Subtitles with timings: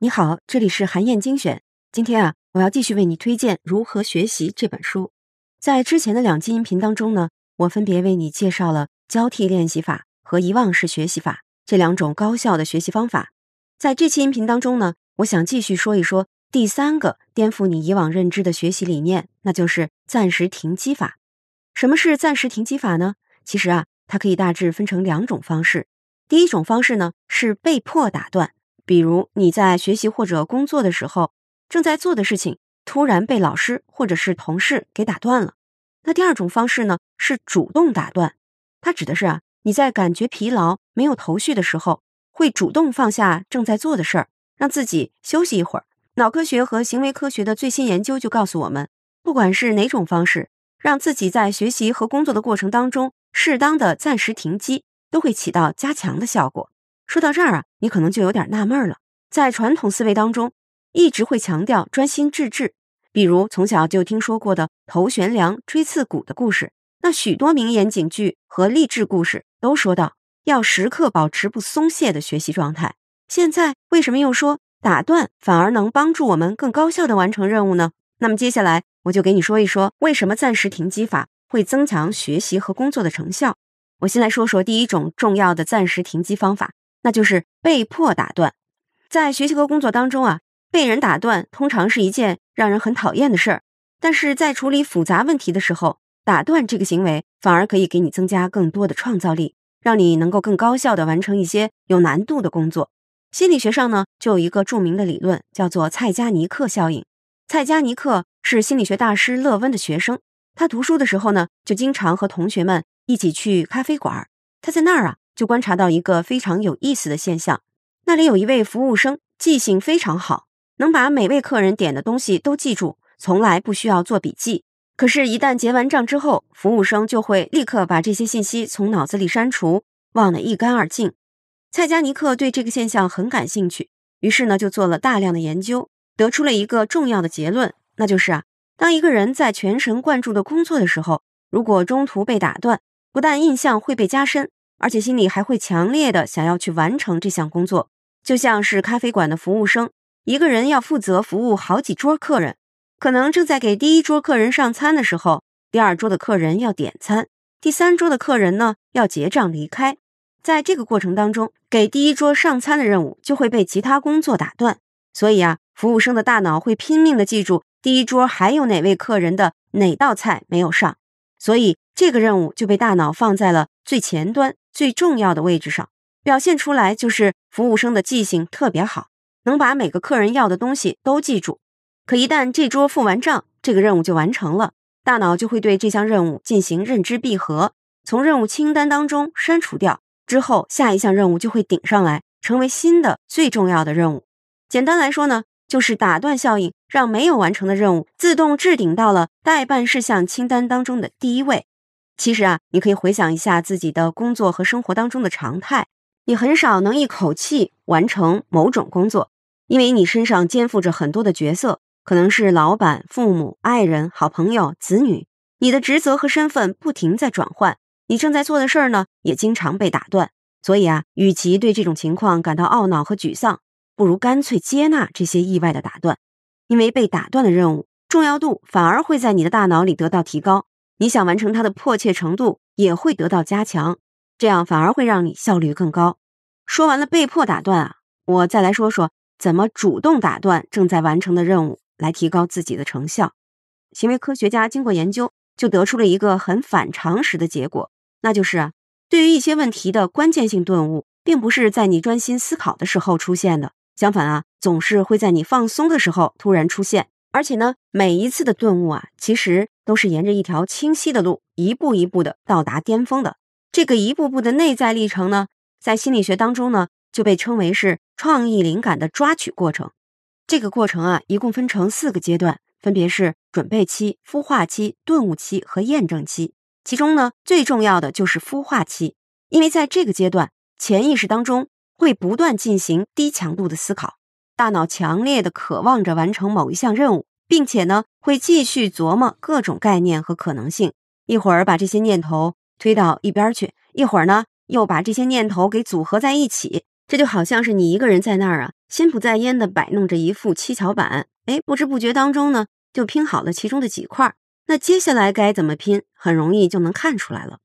[0.00, 1.62] 你好，这里是韩燕精选。
[1.90, 5.12] 今天啊，我要继续为你推荐《如何学习》这本书。
[5.60, 13.30] 在之前的两期音频当中呢，我分别为你介绍了交替练习法和遗忘式学习法这两种高效的学习方法。
[13.78, 21.16] 在这期音频当中呢，我想继续说一说第三个颠覆你以往认知的学习理念，那就是暂时停机法。
[21.72, 23.14] 什么是暂时停机法呢？
[23.42, 25.86] 其实啊，它可以大致分成两种方式。
[26.28, 28.52] 第一种方式呢，是被迫打断。
[28.86, 31.32] 比如你在学习或者工作的时候，
[31.68, 35.54] 正在做的事情突然被老师或者是同事给打断了。
[36.04, 38.34] 那第二种方式呢，是主动打断，
[38.80, 45.86] 它指的是啊，你在感觉疲劳、没有头绪的时候，会主动放下正在做的事儿，让自己休息一会儿。
[46.16, 48.88] 脑科学和行为科学的最新研究就告诉我们，
[49.22, 56.70] 不管是哪种方式，让自己在学习和工作的过程当中适当的暂时停机，都会起到加强的效果。
[57.06, 58.98] 说到这儿啊，你可能就有点纳闷了。
[59.30, 60.52] 在传统思维当中，
[60.92, 62.74] 一直会强调专心致志，
[63.12, 66.72] 比如从小就听说过的“头悬梁，锥刺股”的故事。
[67.02, 72.94] 那许多名言警句和励志故事都说到要时刻保持不松懈的学习状态。
[73.28, 77.92] 现在为什么又说打断反而能帮助我们更高效的完成任务呢？
[78.18, 83.56] 那么接下来我就给你说一说为什么暂时停机法会增强学习和工作的成效。
[84.00, 86.72] 我先来说说第一种重要的暂时停机方法。
[87.02, 88.54] 那就是被迫打断，
[89.10, 93.62] 在学习和工作当中啊，被人打断通常是一件让人很讨厌的事儿。
[94.00, 102.90] 但是在处理复杂问题的时候，打断这个行为反而可以给你增加更多的创造力，让你能够更高效的完成一些有难度的工作。
[103.30, 107.04] 心理学上呢，就有一个著名的理论，叫做蔡加尼克效应。
[107.46, 110.18] 蔡加尼克是心理学大师勒温的学生，
[110.54, 114.28] 他读书的时候呢，就经常和同学们一起去咖啡馆。
[114.60, 115.16] 他在那儿啊。
[115.34, 117.60] 就观察到一个非常有意思的现象，
[118.04, 124.62] 那里有一位服务生，记性非常好，能把每位客人点的东西都记住，从来不需要做笔记。
[124.96, 129.82] 可是，一旦结完账之后，服务生就会立刻把这些信息从脑子里删除，
[130.12, 131.12] 忘得一干二净。
[131.72, 133.90] 蔡加尼克对这个现象很感兴趣，
[134.20, 138.44] 于是呢，就做了大量的研究，得出了一个重要的结论，那就是啊，
[138.76, 142.80] 当一个人在全神贯注的工作的时候，如果中途被打断，
[143.14, 144.50] 不但印象会被加深。
[144.78, 147.88] 而且心里还会强烈的想要去完成这项工作，
[148.24, 149.88] 就像是咖啡馆的服务生，
[150.24, 152.56] 一个人要负责服务好几桌客人，
[152.98, 157.28] 可能正在给第一桌客人上餐的时候，第二桌的客人要点餐，
[157.60, 159.96] 第三桌的客人呢要结账离开。
[160.42, 164.78] 在这个过程当中，给第一桌上餐的任务就会被其他工作打断，
[165.14, 170.96] 所以啊，服务生的大脑会拼命的记住第一桌还有哪位客人的哪道菜没有上，
[171.38, 174.54] 所以这个任务就被大脑放在了最前端。
[174.72, 175.88] 最重要的位置上
[176.24, 179.06] 表现出来，就是服务生的记性特别好，
[179.44, 181.60] 能把每个客人要的东西都记住。
[182.06, 184.72] 可一旦这桌付完账，这个任务就完成了，
[185.04, 187.72] 大脑就会对这项任务进行认知闭合，
[188.02, 190.00] 从任务清单当中删除掉。
[190.26, 194.24] 之后，下一项任务就会顶上来，成为新的最重要的任务。
[194.68, 201.66] 简单来说呢，就是打断效应，让没有完成的任务自动置顶到了待办事项清单当中的第一位。
[202.16, 205.88] 其实啊，你可以回想一下自己的工作和生活当中的常态，
[206.26, 209.30] 你很少能一口气完成某种工作，
[209.66, 215.26] 因为你身上肩负着很多的角色，可能是老板、父母、爱人、好朋友、子女，
[215.58, 220.30] 你的职责和身份不停在转换，你正在做的事儿呢，也经常被打断。
[220.62, 223.60] 所以啊，与其对这种情况感到懊恼和沮丧，
[223.96, 226.16] 不如干脆接纳这些意外的打断，
[226.68, 230.66] 因为被打断的任务重要度反而会在你的大脑里得到提高。
[230.98, 233.98] 你想完成它的迫切程度也会得到加强，
[234.38, 236.18] 这样反而会让你效率更高。
[236.66, 237.96] 说完了被迫打断啊，
[238.26, 243.32] 我再来说说怎么主动打断正在完成的任务，来提高自己的成效。
[243.92, 247.90] 行为科学家经过研究，就得出了一个很反常识的结果，
[248.22, 248.72] 那就是啊，
[249.08, 257.08] 对于一些问题的关键性顿悟，并不是在你专心思考的时候出现的，相反啊，总是会在你放松的时候突然出现。
[257.30, 263.36] 而且呢，每一次的顿悟啊，其实都是沿着一条清晰的路，一步一步的到达巅峰的。
[263.70, 265.48] 这个一步步的内在历程呢，
[265.80, 269.90] 在心理学当中呢，就被称为是创意灵感的抓取过程。
[270.46, 276.54] 这个过程啊，一共分成四个阶段，分别是准备期、孵化期、顿悟期和验证期。
[276.84, 279.16] 其中呢，最重要的就是孵化期，
[279.48, 284.16] 因为在这个阶段，潜意识当中会不断进行低强度的思考。
[284.54, 290.92] 大脑强烈的渴望着完成某一项任务，并且呢，会继续琢磨各种概念和可能性。
[291.26, 304.34] 一会儿把这些念头推到一边去，一会儿呢，又把这些念头给组合在一起，这就好像是你一个人在那儿啊，心不在焉的摆弄着一副七巧板，哎，不知不觉当中呢，就拼好了其中的几块。
[304.66, 307.58] 那接下来该怎么拼，很容易就能看出来了。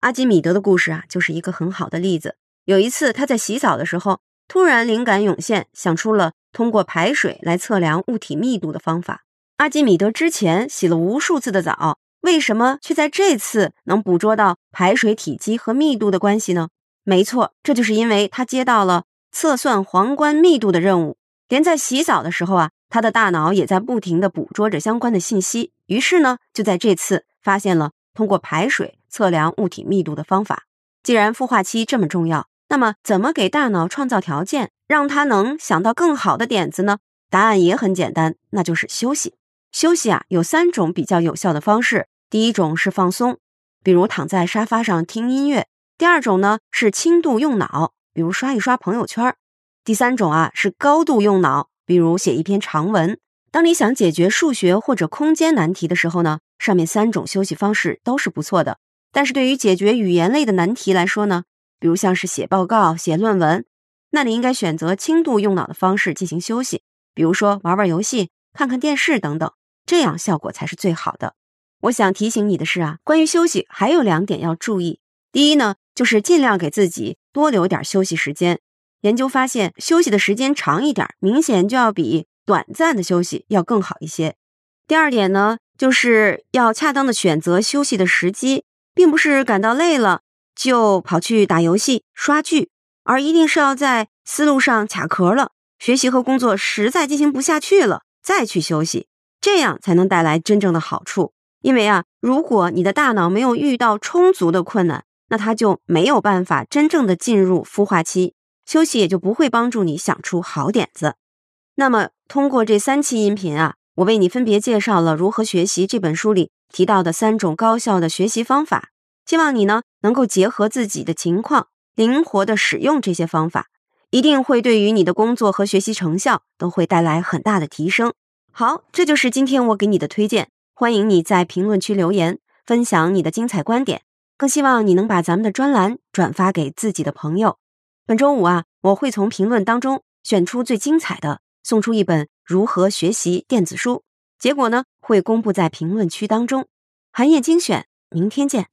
[0.00, 2.36] 阿基米德的故事啊，就是一个很好的例子。
[2.64, 9.24] 有一次他在洗澡的时候，突然灵感涌现，想出了通过排水来测量物体密度的方法。
[9.58, 16.70] 阿基米德之前洗了无数次的澡，为什么却在这次能捕捉到排水体积和密度的关系呢？
[17.04, 21.18] 没错，这就是因为他接到了测算皇冠密度的任务。
[21.46, 25.72] 连在洗澡的时候啊，他的大脑也在不停地捕捉着相关的信息。
[25.84, 30.62] 于是呢，就在这次发现了通过排水测量物体密度的方法。
[31.02, 36.98] 既然孵化期这么重要，那么怎么给大脑创造条件，让他能想到更好的点子呢？
[37.28, 39.34] 答案也很简单，那就是休息。
[39.72, 42.08] 休息啊，有三种比较有效的方式。
[42.30, 43.38] 第一种是放松，
[43.82, 45.66] 比如躺在沙发上听音乐。
[45.98, 49.32] 第二种呢是轻度用脑，比如刷一刷朋友圈；
[49.84, 53.18] 第三种啊是高度用脑，比如写一篇长文。
[53.50, 58.78] 当你想解决数学或者空间难题的时候呢，上面三种休息方式都是不错的。
[59.12, 61.44] 但是对于解决语言类的难题来说呢，
[61.80, 63.64] 比如像是写报告、写论文，
[64.10, 66.82] 那你应该选择轻度用脑的方式进行休息，
[67.14, 69.52] 比如说玩玩游戏、看看电视等等，
[69.84, 71.34] 这样效果才是最好的。
[71.82, 75.00] 我想提醒你的是啊，关于休息还有两点要注意。
[75.32, 75.76] 第一呢。
[75.96, 78.60] 就是尽量给自己多留点休息时间。
[79.00, 84.36] 研究发现，休息的时间长一点，明显就要比短暂的休息要更好一些。
[84.86, 90.20] 第二点呢，就是要恰当的选择休息的时机，并不是感到累了
[90.54, 92.68] 就跑去打游戏、刷剧，
[93.06, 99.06] 而一定是要在思路上卡壳了，学习和工作实在进行不下去了再去休息，
[99.40, 101.32] 这样才能带来真正的好处。
[101.62, 111.14] 因为啊，如果你的大脑没有遇到充足的困难，那它就没有办法真正的进入孵化期，休息也就不会帮助你想出好点子。
[111.76, 118.90] 那么，通过这三期音频啊，我为你分别介绍了如何学习这本书里提到的三种高效的学习方法。
[119.24, 123.68] 希望你呢能够结合自己的情况，灵活的使用这些方法，
[124.10, 128.12] 一定会对于你的工作和学习成效都会带来很大的提升。
[128.52, 130.50] 好，这就是今天我给你的推荐。
[130.74, 134.02] 欢迎你在评论区留言，分享你的精彩观点。
[134.36, 137.56] 更希望你能把咱们的专栏转发给自己的朋友。
[138.04, 144.02] 本周五啊，我会从评论当中选出最精彩的，送出一本如何学习电子书。
[144.38, 146.66] 结果呢，会公布在评论区当中。
[147.10, 148.68] 寒夜精选，明天见。